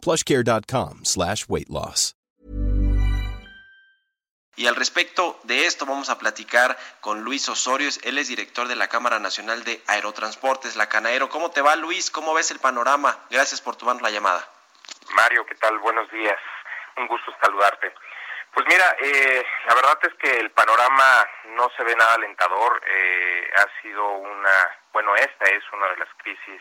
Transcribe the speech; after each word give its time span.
plushcare.com 0.00 1.04
slash 1.04 1.44
weight 1.48 1.68
loss. 1.68 2.14
Y 4.60 4.66
al 4.66 4.76
respecto 4.76 5.40
de 5.44 5.64
esto 5.64 5.86
vamos 5.86 6.10
a 6.10 6.18
platicar 6.18 6.76
con 7.00 7.22
Luis 7.22 7.48
Osorio, 7.48 7.88
él 8.02 8.18
es 8.18 8.28
director 8.28 8.68
de 8.68 8.76
la 8.76 8.88
Cámara 8.88 9.18
Nacional 9.18 9.64
de 9.64 9.80
Aerotransportes, 9.86 10.76
la 10.76 10.86
Canaero. 10.86 11.30
¿Cómo 11.30 11.50
te 11.50 11.62
va 11.62 11.76
Luis? 11.76 12.10
¿Cómo 12.10 12.34
ves 12.34 12.50
el 12.50 12.58
panorama? 12.58 13.16
Gracias 13.30 13.62
por 13.62 13.76
tomar 13.76 14.02
la 14.02 14.10
llamada. 14.10 14.46
Mario, 15.14 15.46
¿qué 15.46 15.54
tal? 15.54 15.78
Buenos 15.78 16.10
días. 16.10 16.38
Un 16.98 17.06
gusto 17.06 17.32
saludarte. 17.42 17.94
Pues 18.52 18.66
mira, 18.68 18.96
eh, 19.00 19.46
la 19.66 19.74
verdad 19.74 19.98
es 20.02 20.14
que 20.20 20.40
el 20.40 20.50
panorama 20.50 21.26
no 21.56 21.70
se 21.74 21.82
ve 21.82 21.96
nada 21.96 22.14
alentador. 22.16 22.82
Eh, 22.86 23.50
ha 23.56 23.80
sido 23.80 24.10
una, 24.10 24.78
bueno, 24.92 25.14
esta 25.16 25.44
es 25.46 25.62
una 25.72 25.86
de 25.86 25.96
las 25.96 26.08
crisis 26.18 26.60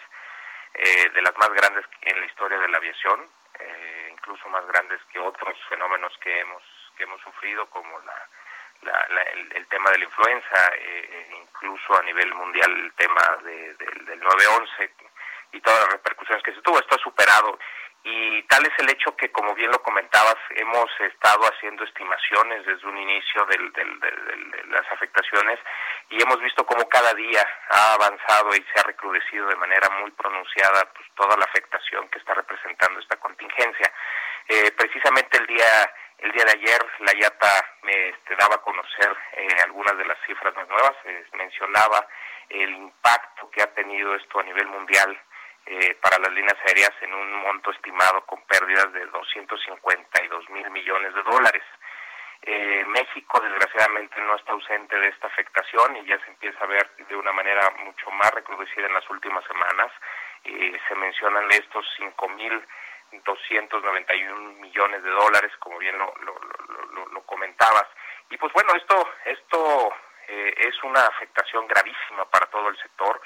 eh, 0.74 1.10
de 1.14 1.22
las 1.22 1.36
más 1.38 1.50
grandes 1.50 1.86
en 2.02 2.20
la 2.20 2.26
historia 2.26 2.58
de 2.60 2.70
la 2.70 2.78
aviación, 2.78 3.28
eh, 3.60 4.10
incluso 4.12 4.48
más 4.50 4.66
grandes 4.68 5.00
que 5.12 5.20
otros 5.20 5.58
fenómenos 5.70 6.18
que 6.20 6.40
hemos 6.40 6.64
que 6.98 7.04
hemos 7.04 7.22
sufrido, 7.22 7.66
como 7.70 7.98
la, 8.02 9.02
el, 9.56 9.66
tema 9.68 9.90
de 9.92 10.00
la 10.00 10.04
influenza, 10.04 10.72
eh, 10.76 11.30
incluso 11.42 11.98
a 11.98 12.04
nivel 12.04 12.34
mundial 12.34 12.70
el 12.72 12.94
tema 12.94 13.38
de, 13.44 13.74
del 13.76 14.22
9-11 14.22 14.92
y 15.54 15.62
todas 15.62 15.80
las 15.82 15.92
repercusiones 15.94 16.44
que 16.44 16.54
se 16.54 16.62
tuvo. 16.62 16.78
Esto 16.80 16.96
ha 16.96 17.00
superado 17.00 17.58
y 18.04 18.42
tal 18.44 18.66
es 18.66 18.74
el 18.80 18.90
hecho 18.90 19.16
que, 19.16 19.32
como 19.32 19.54
bien 19.56 19.72
lo 19.72 19.82
comentabas, 19.84 20.38
hemos 20.56 20.90
estado 21.02 21.44
haciendo 21.44 21.84
estimaciones 21.84 22.66
desde 22.66 22.88
un 22.88 22.98
inicio 22.98 23.46
de 23.46 23.58
las 24.70 24.92
afectaciones 24.92 25.60
y 26.10 26.22
hemos 26.22 26.40
visto 26.42 26.66
cómo 26.66 26.88
cada 26.88 27.14
día 27.14 27.46
ha 27.70 27.94
avanzado 27.94 28.50
y 28.56 28.66
se 28.74 28.80
ha 28.80 28.84
recrudecido 28.84 29.48
de 29.48 29.56
manera 29.58 29.90
muy 30.02 30.12
pronunciada 30.12 30.92
pues, 30.94 31.08
toda 31.16 31.36
la 31.38 31.46
afectación 31.46 32.08
que 32.10 32.20
está 32.20 32.34
representando 32.34 33.00
esta 33.00 33.18
contingencia. 33.18 33.92
Eh, 34.48 34.72
precisamente 34.72 35.38
el 35.38 35.46
día 35.46 35.94
el 36.20 36.32
día 36.34 36.44
de 36.44 36.52
ayer 36.52 36.86
la 37.00 37.14
IATA 37.14 37.66
me 37.84 38.10
este, 38.10 38.36
daba 38.36 38.56
a 38.56 38.62
conocer 38.62 39.16
eh, 39.34 39.48
algunas 39.64 39.98
de 39.98 40.06
las 40.06 40.18
cifras 40.26 40.54
más 40.54 40.68
nuevas, 40.68 40.96
mencionaba 41.34 42.06
el 42.50 42.72
impacto 42.72 43.50
que 43.52 43.62
ha 43.62 43.74
tenido 43.74 44.16
esto 44.16 44.40
a 44.40 44.44
nivel 44.44 44.68
mundial 44.68 45.18
eh, 45.72 45.96
para 46.02 46.18
las 46.18 46.34
líneas 46.34 46.58
aéreas 46.66 46.90
en 47.00 47.14
un 47.14 47.32
monto 47.44 47.70
estimado 47.70 48.26
con 48.26 48.42
pérdidas 48.48 48.92
de 48.92 49.06
252 49.06 50.50
mil 50.50 50.68
millones 50.72 51.14
de 51.14 51.22
dólares. 51.22 51.62
Eh, 52.42 52.84
México 52.88 53.40
desgraciadamente 53.40 54.20
no 54.22 54.36
está 54.36 54.54
ausente 54.54 54.98
de 54.98 55.10
esta 55.10 55.28
afectación 55.28 55.96
y 55.98 56.08
ya 56.08 56.18
se 56.26 56.32
empieza 56.32 56.64
a 56.64 56.68
ver 56.68 56.90
de 57.08 57.16
una 57.16 57.32
manera 57.34 57.70
mucho 57.86 58.10
más 58.10 58.34
recrudecida 58.34 58.88
en 58.88 58.96
las 58.96 59.08
últimas 59.12 59.46
semanas. 59.46 59.92
Eh, 60.44 60.76
se 60.88 60.96
mencionan 60.96 61.46
estos 61.52 61.86
5.291 62.00 64.62
millones 64.62 65.04
de 65.04 65.10
dólares, 65.12 65.52
como 65.60 65.78
bien 65.78 66.00
lo, 66.00 66.12
lo, 67.12 67.22
comentabas. 67.28 67.86
Y 68.32 68.38
pues 68.38 68.52
bueno, 68.54 68.74
esto, 68.74 69.08
esto 69.24 69.94
es 70.28 70.84
una 70.84 71.06
afectación 71.06 71.68
gravísima 71.68 72.26
para 72.26 72.48
todo 72.48 72.70
el 72.70 72.78
sector 72.78 73.22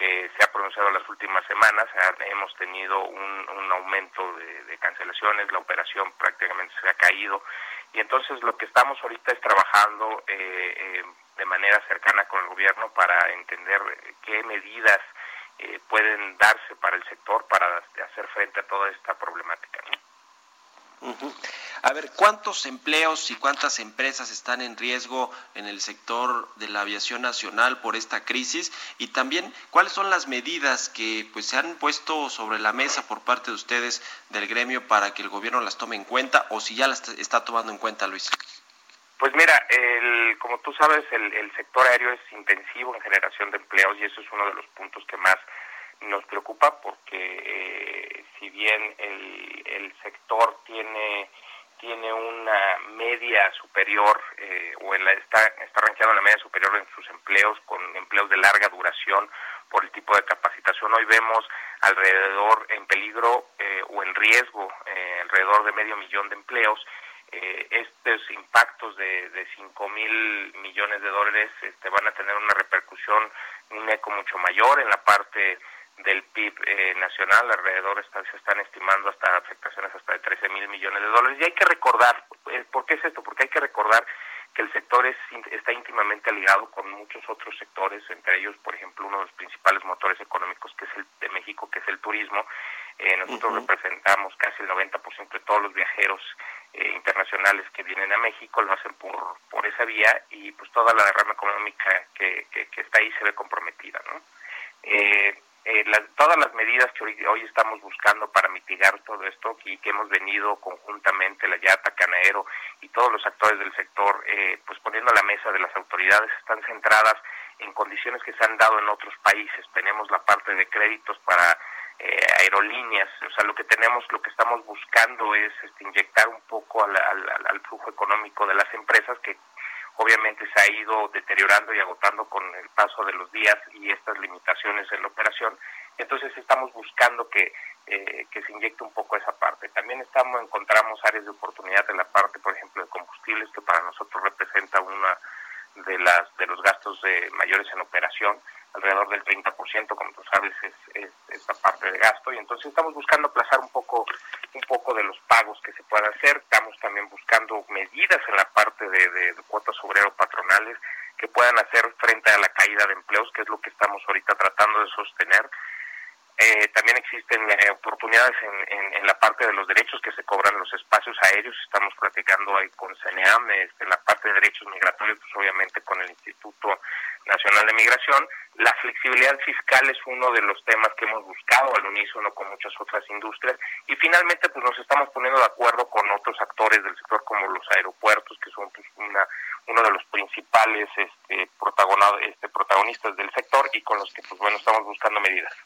que 0.00 0.30
se 0.34 0.42
ha 0.42 0.50
pronunciado 0.50 0.88
en 0.88 0.94
las 0.94 1.08
últimas 1.10 1.44
semanas. 1.46 1.86
Hemos 2.24 2.54
tenido 2.56 3.04
un, 3.04 3.70
aumento 3.70 4.32
de, 4.66 4.78
cancelaciones, 4.78 5.52
la 5.52 5.58
operación 5.58 6.10
prácticamente 6.18 6.74
se 6.80 6.88
ha 6.88 6.94
caído 6.94 7.42
y 7.92 8.00
entonces 8.00 8.42
lo 8.42 8.56
que 8.56 8.64
estamos 8.64 8.98
ahorita 9.02 9.32
es 9.32 9.40
trabajando 9.40 10.24
eh, 10.26 10.74
eh, 10.76 11.04
de 11.36 11.44
manera 11.44 11.80
cercana 11.86 12.24
con 12.24 12.40
el 12.40 12.48
gobierno 12.48 12.90
para 12.94 13.30
entender 13.32 13.80
qué 14.22 14.42
medidas 14.42 15.00
eh, 15.58 15.78
pueden 15.88 16.36
darse 16.38 16.74
para 16.76 16.96
el 16.96 17.04
sector 17.04 17.46
para 17.46 17.66
hacer 18.04 18.26
frente 18.28 18.60
a 18.60 18.66
toda 18.66 18.88
esta 18.88 19.14
problemática. 19.14 19.80
A 21.82 21.94
ver, 21.94 22.10
¿cuántos 22.14 22.66
empleos 22.66 23.30
y 23.30 23.36
cuántas 23.36 23.78
empresas 23.78 24.30
están 24.30 24.60
en 24.60 24.76
riesgo 24.76 25.30
en 25.54 25.66
el 25.66 25.80
sector 25.80 26.48
de 26.56 26.68
la 26.68 26.82
aviación 26.82 27.22
nacional 27.22 27.80
por 27.80 27.96
esta 27.96 28.24
crisis? 28.24 28.70
Y 28.98 29.08
también, 29.08 29.52
¿cuáles 29.70 29.92
son 29.92 30.10
las 30.10 30.28
medidas 30.28 30.90
que 30.90 31.26
pues 31.32 31.46
se 31.46 31.56
han 31.56 31.76
puesto 31.76 32.28
sobre 32.28 32.58
la 32.58 32.74
mesa 32.74 33.08
por 33.08 33.22
parte 33.22 33.50
de 33.50 33.54
ustedes 33.54 34.02
del 34.28 34.46
gremio 34.46 34.86
para 34.88 35.14
que 35.14 35.22
el 35.22 35.30
gobierno 35.30 35.62
las 35.62 35.78
tome 35.78 35.96
en 35.96 36.04
cuenta 36.04 36.46
o 36.50 36.60
si 36.60 36.76
ya 36.76 36.86
las 36.86 37.08
está 37.08 37.44
tomando 37.46 37.72
en 37.72 37.78
cuenta, 37.78 38.06
Luis? 38.06 38.30
Pues 39.18 39.32
mira, 39.34 39.66
el, 39.70 40.38
como 40.38 40.58
tú 40.60 40.72
sabes, 40.74 41.04
el, 41.12 41.32
el 41.32 41.54
sector 41.54 41.86
aéreo 41.86 42.12
es 42.12 42.20
intensivo 42.32 42.94
en 42.94 43.00
generación 43.00 43.50
de 43.50 43.56
empleos 43.56 43.96
y 43.98 44.04
eso 44.04 44.20
es 44.20 44.26
uno 44.32 44.46
de 44.46 44.54
los 44.54 44.66
puntos 44.68 45.02
que 45.06 45.16
más 45.16 45.36
nos 46.02 46.24
preocupa 46.24 46.80
porque 46.80 47.18
eh, 47.18 48.24
si 48.38 48.50
bien 48.50 48.94
el, 48.98 49.62
el 49.66 49.94
sector 50.02 50.60
tiene 50.64 51.30
tiene 51.78 52.12
una 52.12 52.78
media 52.90 53.50
superior 53.52 54.20
eh, 54.36 54.74
o 54.82 54.94
en 54.94 55.02
la, 55.02 55.12
está 55.12 55.46
está 55.64 55.80
rankeado 55.80 56.12
en 56.12 56.16
la 56.16 56.22
media 56.22 56.38
superior 56.38 56.76
en 56.76 56.86
sus 56.94 57.08
empleos 57.08 57.58
con 57.64 57.80
empleos 57.96 58.28
de 58.28 58.36
larga 58.36 58.68
duración 58.68 59.30
por 59.70 59.84
el 59.84 59.90
tipo 59.90 60.14
de 60.14 60.24
capacitación 60.24 60.92
hoy 60.92 61.04
vemos 61.06 61.48
alrededor 61.80 62.66
en 62.68 62.86
peligro 62.86 63.46
eh, 63.58 63.82
o 63.88 64.02
en 64.02 64.14
riesgo 64.14 64.70
alrededor 65.22 65.64
de 65.64 65.72
medio 65.72 65.96
millón 65.96 66.28
de 66.28 66.34
empleos. 66.34 66.84
Estos 67.30 68.28
impactos 68.32 68.96
de, 68.96 69.28
de 69.30 69.46
5 69.54 69.88
mil 69.90 70.52
millones 70.56 71.00
de 71.00 71.08
dólares 71.08 71.50
este, 71.62 71.88
van 71.88 72.08
a 72.08 72.12
tener 72.12 72.34
una 72.36 72.54
repercusión 72.54 73.30
un 73.70 73.88
eco 73.88 74.10
mucho 74.10 74.36
mayor 74.38 74.80
en 74.80 74.88
la 74.88 75.02
parte 75.04 75.58
del 76.02 76.22
PIB 76.22 76.54
eh, 76.66 76.94
nacional, 76.98 77.50
alrededor 77.50 78.04
se 78.30 78.36
están 78.36 78.60
estimando 78.60 79.08
hasta 79.10 79.36
afectaciones 79.36 79.94
hasta 79.94 80.12
de 80.12 80.18
13 80.20 80.48
mil 80.48 80.68
millones 80.68 81.00
de 81.00 81.08
dólares. 81.08 81.38
Y 81.40 81.44
hay 81.44 81.52
que 81.52 81.64
recordar, 81.64 82.24
eh, 82.50 82.64
¿por 82.70 82.84
qué 82.86 82.94
es 82.94 83.04
esto? 83.04 83.22
Porque 83.22 83.44
hay 83.44 83.48
que 83.48 83.60
recordar 83.60 84.04
que 84.54 84.62
el 84.62 84.72
sector 84.72 85.06
es, 85.06 85.16
está 85.50 85.72
íntimamente 85.72 86.32
ligado 86.32 86.70
con 86.70 86.90
muchos 86.90 87.22
otros 87.28 87.56
sectores, 87.56 88.02
entre 88.10 88.38
ellos, 88.38 88.56
por 88.64 88.74
ejemplo, 88.74 89.06
uno 89.06 89.18
de 89.18 89.24
los 89.24 89.32
principales 89.34 89.84
motores 89.84 90.20
económicos 90.20 90.74
que 90.76 90.84
es 90.86 90.90
el 90.96 91.06
de 91.20 91.28
México, 91.28 91.70
que 91.70 91.78
es 91.78 91.88
el 91.88 92.00
turismo. 92.00 92.44
Eh, 92.98 93.16
nosotros 93.16 93.54
representamos 93.54 94.34
casi 94.36 94.62
el 94.62 94.68
90% 94.68 95.30
de 95.30 95.40
todos 95.40 95.62
los 95.62 95.72
viajeros 95.72 96.20
internacionales 96.72 97.66
que 97.72 97.82
vienen 97.82 98.12
a 98.12 98.18
México, 98.18 98.62
lo 98.62 98.72
hacen 98.72 98.94
por, 98.94 99.38
por 99.50 99.66
esa 99.66 99.84
vía 99.84 100.22
y 100.30 100.52
pues 100.52 100.70
toda 100.70 100.94
la 100.94 101.04
derrama 101.04 101.32
económica 101.32 102.06
que, 102.14 102.46
que, 102.52 102.66
que 102.66 102.80
está 102.82 103.00
ahí 103.00 103.10
se 103.12 103.24
ve 103.24 103.34
comprometida, 103.34 104.00
¿no? 104.12 104.20
Eh, 104.82 105.42
eh, 105.64 105.84
todas 106.16 106.36
las 106.38 106.54
medidas 106.54 106.90
que 106.92 107.04
hoy, 107.04 107.42
estamos 107.42 107.80
buscando 107.80 108.30
para 108.32 108.48
mitigar 108.48 108.98
todo 109.04 109.22
esto 109.24 109.56
y 109.64 109.76
que 109.78 109.90
hemos 109.90 110.08
venido 110.08 110.56
conjuntamente, 110.56 111.48
la 111.48 111.56
YATA, 111.56 111.94
Canaero 111.94 112.46
y 112.80 112.88
todos 112.88 113.12
los 113.12 113.24
actores 113.26 113.58
del 113.58 113.74
sector, 113.74 114.24
eh, 114.26 114.58
pues 114.66 114.78
poniendo 114.80 115.10
a 115.10 115.16
la 115.16 115.22
mesa 115.22 115.52
de 115.52 115.58
las 115.58 115.74
autoridades, 115.76 116.30
están 116.38 116.62
centradas 116.62 117.16
en 117.58 117.72
condiciones 117.74 118.22
que 118.22 118.32
se 118.32 118.44
han 118.44 118.56
dado 118.56 118.78
en 118.78 118.88
otros 118.88 119.14
países. 119.22 119.66
Tenemos 119.74 120.10
la 120.10 120.22
parte 120.24 120.54
de 120.54 120.66
créditos 120.68 121.18
para 121.20 121.58
eh, 121.98 122.26
aerolíneas, 122.40 123.08
o 123.26 123.30
sea, 123.30 123.44
lo 123.44 123.54
que 123.54 123.64
tenemos, 123.64 124.04
lo 124.10 124.22
que 124.22 124.30
estamos 124.30 124.64
buscando 124.64 125.34
es 125.34 125.52
este, 125.62 125.84
inyectar 125.84 126.28
un 126.28 126.40
poco 126.48 126.82
al, 126.84 126.96
al 126.96 127.60
flujo 127.68 127.90
económico 127.90 128.46
de 128.46 128.54
las 128.54 128.72
empresas 128.72 129.18
que 129.18 129.36
obviamente 130.00 130.48
se 130.54 130.60
ha 130.62 130.72
ido 130.80 131.08
deteriorando 131.08 131.74
y 131.74 131.78
agotando 131.78 132.24
con 132.24 132.42
el 132.54 132.68
paso 132.70 133.04
de 133.04 133.12
los 133.12 133.30
días 133.32 133.56
y 133.72 133.90
estas 133.90 134.18
limitaciones 134.18 134.90
en 134.92 135.02
la 135.02 135.08
operación. 135.08 135.54
Entonces 135.98 136.32
estamos 136.38 136.72
buscando 136.72 137.28
que, 137.28 137.52
eh, 137.86 138.26
que 138.30 138.42
se 138.42 138.52
inyecte 138.52 138.82
un 138.82 138.94
poco 138.94 139.16
esa 139.18 139.32
parte. 139.38 139.68
También 139.68 140.00
estamos 140.00 140.42
encontramos 140.42 140.98
áreas 141.04 141.24
de 141.24 141.30
oportunidad 141.30 141.84
en 141.90 141.98
la 141.98 142.04
parte, 142.04 142.38
por 142.38 142.56
ejemplo, 142.56 142.82
de 142.82 142.88
combustibles, 142.88 143.50
que 143.52 143.60
para 143.60 143.82
nosotros 143.82 144.24
representa 144.24 144.80
una 144.80 145.18
de 145.74 145.98
las 145.98 146.34
de 146.38 146.46
los 146.46 146.62
gastos 146.62 146.98
mayores 147.32 147.66
en 147.72 147.80
operación 147.80 148.40
alrededor 148.74 149.08
del 149.08 149.24
30%, 149.24 149.94
como 149.94 150.12
tú 150.12 150.22
sabes, 150.32 150.52
es, 150.62 150.74
es, 150.94 151.10
esta 151.28 151.54
parte 151.54 151.90
de 151.90 151.98
gasto, 151.98 152.32
y 152.32 152.38
entonces 152.38 152.66
estamos 152.66 152.94
buscando 152.94 153.28
aplazar 153.28 153.60
un 153.60 153.68
poco, 153.70 154.04
un 154.54 154.60
poco 154.62 154.94
de 154.94 155.04
los 155.04 155.18
pagos 155.28 155.60
que 155.62 155.72
se 155.72 155.82
puedan 155.84 156.12
hacer, 156.12 156.36
estamos 156.38 156.78
también 156.80 157.08
buscando 157.08 157.64
medidas 157.68 158.20
en 158.28 158.36
la 158.36 158.44
parte 158.50 158.88
de, 158.88 159.10
de, 159.10 159.34
cuotas 159.48 159.76
obrero 159.82 160.12
patronales 160.14 160.76
que 161.18 161.28
puedan 161.28 161.58
hacer 161.58 161.92
frente 161.98 162.30
a 162.30 162.38
la 162.38 162.48
caída 162.48 162.86
de 162.86 162.94
empleos, 162.94 163.30
que 163.34 163.42
es 163.42 163.48
lo 163.48 163.60
que 163.60 163.70
estamos 163.70 164.02
ahorita 164.06 164.34
tratando 164.36 164.80
de 164.80 164.90
sostener. 164.90 165.50
Eh, 166.42 166.68
también 166.68 166.96
existen 166.96 167.50
eh, 167.50 167.70
oportunidades 167.70 168.34
en, 168.40 168.94
en, 168.94 169.06
la 169.06 169.12
parte 169.18 169.46
de 169.46 169.52
los 169.52 169.68
derechos 169.68 170.00
que 170.00 170.12
se 170.12 170.24
cobran 170.24 170.58
los 170.58 170.72
espacios 170.72 171.14
aéreos. 171.24 171.54
Estamos 171.66 171.92
platicando 172.00 172.56
ahí 172.56 172.70
con 172.70 172.96
CNEAM, 172.96 173.50
este, 173.50 173.84
en 173.84 173.90
la 173.90 174.00
parte 174.00 174.28
de 174.28 174.34
derechos 174.40 174.66
migratorios, 174.68 175.18
pues 175.18 175.36
obviamente 175.36 175.82
con 175.82 176.00
el 176.00 176.08
Instituto 176.08 176.80
Nacional 177.26 177.66
de 177.66 177.74
Migración. 177.74 178.26
La 178.60 178.74
flexibilidad 178.74 179.38
fiscal 179.40 179.88
es 179.88 179.96
uno 180.04 180.30
de 180.32 180.42
los 180.42 180.62
temas 180.66 180.90
que 180.94 181.06
hemos 181.06 181.24
buscado 181.24 181.74
al 181.76 181.86
unísono 181.86 182.30
con 182.34 182.46
muchas 182.50 182.70
otras 182.78 183.02
industrias 183.08 183.56
y 183.86 183.96
finalmente 183.96 184.50
pues 184.50 184.62
nos 184.62 184.78
estamos 184.78 185.08
poniendo 185.14 185.40
de 185.40 185.46
acuerdo 185.46 185.88
con 185.88 186.08
otros 186.10 186.36
actores 186.42 186.82
del 186.84 186.94
sector 186.94 187.24
como 187.24 187.46
los 187.46 187.64
aeropuertos 187.74 188.36
que 188.38 188.50
son 188.50 188.68
pues, 188.68 188.86
una, 188.96 189.26
uno 189.66 189.82
de 189.82 189.90
los 189.92 190.04
principales 190.12 190.90
este, 190.94 191.48
este, 192.20 192.48
protagonistas 192.50 193.16
del 193.16 193.30
sector 193.32 193.70
y 193.72 193.80
con 193.80 193.96
los 193.96 194.12
que 194.12 194.20
pues 194.28 194.38
bueno 194.38 194.58
estamos 194.58 194.84
buscando 194.84 195.20
medidas. 195.20 195.56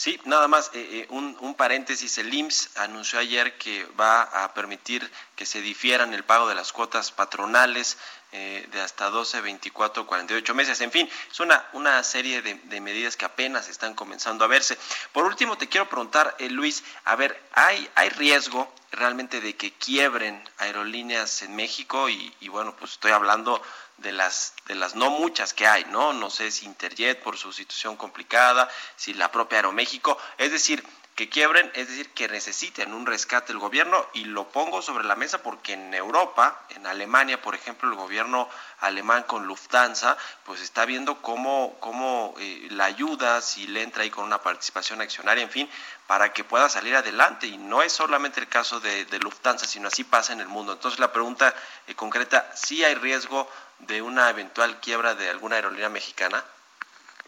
Sí, 0.00 0.18
nada 0.24 0.48
más 0.48 0.70
eh, 0.72 0.88
eh, 0.92 1.06
un, 1.10 1.36
un, 1.40 1.54
paréntesis. 1.54 2.16
El 2.16 2.32
IMSS 2.32 2.70
anunció 2.78 3.18
ayer 3.18 3.58
que 3.58 3.84
va 4.00 4.22
a 4.22 4.54
permitir 4.54 5.12
que 5.36 5.44
se 5.44 5.60
difieran 5.60 6.14
el 6.14 6.24
pago 6.24 6.48
de 6.48 6.54
las 6.54 6.72
cuotas 6.72 7.12
patronales 7.12 7.98
eh, 8.32 8.66
de 8.72 8.80
hasta 8.80 9.10
12, 9.10 9.42
24, 9.42 10.06
48 10.06 10.54
meses. 10.54 10.80
En 10.80 10.90
fin, 10.90 11.06
es 11.30 11.40
una, 11.40 11.68
una 11.74 12.02
serie 12.02 12.40
de, 12.40 12.80
medidas 12.80 13.18
que 13.18 13.26
apenas 13.26 13.68
están 13.68 13.94
comenzando 13.94 14.42
a 14.42 14.48
verse. 14.48 14.78
Por 15.12 15.24
último, 15.26 15.58
te 15.58 15.68
quiero 15.68 15.86
preguntar, 15.86 16.34
Luis, 16.48 16.82
a 17.04 17.14
ver, 17.16 17.38
¿hay, 17.52 17.86
¿hay 17.94 18.08
riesgo 18.08 18.72
realmente 18.92 19.42
de 19.42 19.54
que 19.54 19.74
quiebren 19.74 20.42
aerolíneas 20.56 21.42
en 21.42 21.54
México? 21.54 22.08
Y, 22.08 22.34
y 22.40 22.48
bueno, 22.48 22.74
pues 22.74 22.92
estoy 22.92 23.10
hablando 23.10 23.60
de 24.00 24.12
las, 24.12 24.54
de 24.66 24.74
las 24.74 24.94
no 24.94 25.10
muchas 25.10 25.52
que 25.52 25.66
hay, 25.66 25.84
¿no? 25.86 26.12
No 26.12 26.30
sé 26.30 26.50
si 26.50 26.64
Interjet 26.64 27.22
por 27.22 27.36
su 27.36 27.52
situación 27.52 27.96
complicada, 27.96 28.68
si 28.96 29.14
la 29.14 29.30
propia 29.30 29.58
Aeroméxico, 29.58 29.89
es 30.38 30.52
decir, 30.52 30.84
que 31.20 31.28
quiebren, 31.28 31.70
es 31.74 31.88
decir, 31.88 32.08
que 32.14 32.28
necesiten 32.28 32.94
un 32.94 33.04
rescate 33.04 33.48
del 33.48 33.58
gobierno 33.58 34.06
y 34.14 34.24
lo 34.24 34.48
pongo 34.48 34.80
sobre 34.80 35.04
la 35.04 35.16
mesa 35.16 35.42
porque 35.42 35.74
en 35.74 35.92
Europa, 35.92 36.62
en 36.70 36.86
Alemania, 36.86 37.42
por 37.42 37.54
ejemplo, 37.54 37.90
el 37.90 37.94
gobierno 37.94 38.48
alemán 38.78 39.24
con 39.24 39.46
Lufthansa, 39.46 40.16
pues 40.46 40.62
está 40.62 40.86
viendo 40.86 41.20
cómo, 41.20 41.76
cómo 41.78 42.34
eh, 42.38 42.68
la 42.70 42.86
ayuda, 42.86 43.42
si 43.42 43.66
le 43.66 43.82
entra 43.82 44.02
ahí 44.02 44.08
con 44.08 44.24
una 44.24 44.40
participación 44.40 45.02
accionaria, 45.02 45.44
en 45.44 45.50
fin, 45.50 45.68
para 46.06 46.32
que 46.32 46.42
pueda 46.42 46.70
salir 46.70 46.96
adelante. 46.96 47.46
Y 47.46 47.58
no 47.58 47.82
es 47.82 47.92
solamente 47.92 48.40
el 48.40 48.48
caso 48.48 48.80
de, 48.80 49.06
Lufthansa, 49.20 49.66
sino 49.66 49.88
así 49.88 50.04
pasa 50.04 50.32
en 50.32 50.40
el 50.40 50.48
mundo. 50.48 50.72
Entonces 50.72 51.00
la 51.00 51.12
pregunta 51.12 51.54
eh, 51.86 51.94
concreta, 51.94 52.50
¿sí 52.54 52.82
hay 52.82 52.94
riesgo 52.94 53.46
de 53.80 54.00
una 54.00 54.30
eventual 54.30 54.80
quiebra 54.80 55.14
de 55.14 55.28
alguna 55.28 55.56
aerolínea 55.56 55.90
mexicana? 55.90 56.42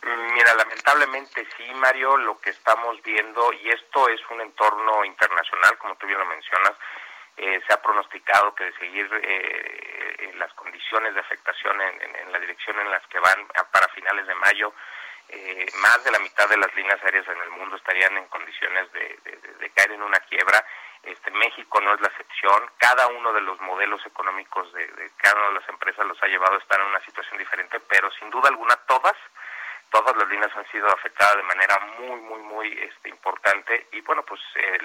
Mira, 0.04 0.54
lamentablemente 0.54 1.46
sí, 1.56 1.72
Mario, 1.75 2.16
lo 2.16 2.40
que 2.40 2.50
estamos 2.50 3.00
viendo, 3.02 3.52
y 3.52 3.70
esto 3.70 4.08
es 4.08 4.20
un 4.31 4.40
entorno 4.40 5.04
internacional, 5.04 5.78
como 5.78 5.94
tú 5.94 6.08
bien 6.08 6.19
lo 6.19 6.26
mencionas, 6.26 6.72
eh, 7.37 7.62
se 7.64 7.72
ha 7.72 7.81
pronosticado 7.81 8.52
que 8.54 8.64
de 8.64 8.72
seguir 8.78 9.08
eh, 9.22 10.32
las 10.34 10.52
condiciones 10.54 11.14
de 11.14 11.20
afectación 11.20 11.81
en, 11.81 12.32
la 12.32 12.40
dirección 12.40 12.78
en 12.81 12.90
las 12.90 13.06
que 13.06 13.20
van 13.20 13.46
para 13.70 13.88
finales 13.88 14.26
de 14.26 14.34
mayo, 14.34 14.75
eh, 15.28 15.66
más 15.81 16.02
de 16.02 16.10
la 16.10 16.19
mitad 16.19 16.49
de 16.49 16.56
las 16.56 16.75
líneas 16.75 17.02
aéreas 17.04 17.28
en 17.28 17.40
el 17.40 17.50
mundo 17.50 17.76
estarían 17.76 18.16
en 18.19 18.26
condiciones 18.26 18.90
de, 18.93 19.70
caer 19.75 19.93
en 19.93 20.02
una 20.02 20.19
quiebra. 20.20 20.66
Este, 21.04 21.31
México 21.31 21.81
no 21.81 21.94
es 21.94 22.00
la 22.00 22.08
excepción. 22.08 22.70
Cada 22.76 23.06
uno 23.06 23.32
de 23.32 23.40
los 23.40 23.58
modelos 23.60 24.04
económicos 24.04 24.72
de, 24.72 24.87
de 24.87 25.10
cada 25.16 25.37
una 25.37 25.49
de 25.49 25.60
las 25.60 25.69
empresas 25.69 26.06
los 26.06 26.22
ha 26.22 26.26
llevado 26.26 26.56
a 26.56 26.58
estar 26.58 26.81
en 26.81 26.87
una 26.88 27.00
situación 27.04 27.38
diferente, 27.38 27.81
pero 27.88 28.10
sin 28.12 28.31
duda 28.31 28.49
alguna 28.49 28.76
todas 28.87 29.16
todas 29.92 30.16
las 30.16 30.28
líneas 30.28 30.50
han 30.56 30.66
sido 30.72 30.88
afectadas 30.88 31.36
de 31.36 31.42
manera 31.42 31.78
muy, 31.98 32.18
muy, 32.22 32.40
muy 32.40 32.68
este, 32.80 33.10
importante 33.10 33.86
y 33.92 34.00
bueno, 34.00 34.24
pues 34.24 34.40
eh, 34.56 34.78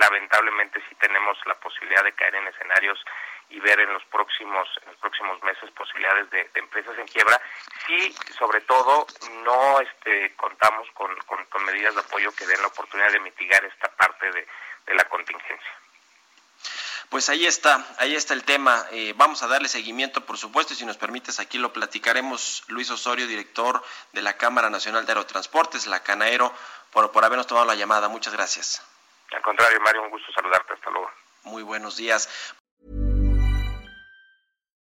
lamentablemente 0.00 0.80
sí 0.88 0.94
tenemos 0.96 1.36
la 1.44 1.54
posibilidad 1.56 2.02
de 2.02 2.14
caer 2.14 2.34
en 2.34 2.48
escenarios 2.48 2.98
y 3.50 3.60
ver 3.60 3.78
en 3.80 3.92
los 3.92 4.02
próximos 4.06 4.66
en 4.82 4.88
los 4.88 4.96
próximos 4.96 5.42
meses 5.42 5.70
posibilidades 5.72 6.30
de, 6.30 6.50
empresas 6.54 6.98
en 6.98 7.06
quiebra 7.06 7.38
si 7.86 8.12
sobre 8.38 8.62
todo 8.62 9.06
no 9.44 9.80
este, 9.80 10.34
contamos 10.36 10.88
con, 10.94 11.14
con, 11.26 11.44
con, 11.46 11.64
medidas 11.66 11.94
de 11.94 12.00
apoyo 12.00 12.32
que 12.32 12.46
den 12.46 12.62
la 12.62 12.68
oportunidad 12.68 13.12
de 13.12 13.20
mitigar 13.20 13.62
esta 13.64 13.88
parte 13.88 14.30
de, 14.32 14.46
de 14.86 14.94
la 14.94 15.04
contingencia. 15.04 15.83
Pues 17.08 17.28
ahí 17.28 17.46
está, 17.46 17.86
ahí 17.98 18.14
está 18.14 18.34
el 18.34 18.44
tema. 18.44 18.84
Eh, 18.90 19.14
vamos 19.16 19.42
a 19.42 19.46
darle 19.46 19.68
seguimiento, 19.68 20.24
por 20.24 20.38
supuesto, 20.38 20.72
y 20.72 20.76
si 20.76 20.84
nos 20.84 20.96
permites, 20.96 21.38
aquí 21.40 21.58
lo 21.58 21.72
platicaremos. 21.72 22.64
Luis 22.68 22.90
Osorio, 22.90 23.26
director 23.26 23.82
de 24.12 24.22
la 24.22 24.36
Cámara 24.36 24.70
Nacional 24.70 25.06
de 25.06 25.12
Aerotransportes, 25.12 25.86
la 25.86 26.02
Canaero, 26.02 26.52
por, 26.92 27.12
por 27.12 27.24
habernos 27.24 27.46
tomado 27.46 27.66
la 27.66 27.74
llamada. 27.74 28.08
Muchas 28.08 28.32
gracias. 28.32 28.82
Al 29.32 29.42
contrario, 29.42 29.80
Mario, 29.80 30.02
un 30.02 30.10
gusto 30.10 30.32
saludarte. 30.32 30.74
Hasta 30.74 30.90
luego. 30.90 31.10
Muy 31.44 31.62
buenos 31.62 31.96
días. 31.96 32.28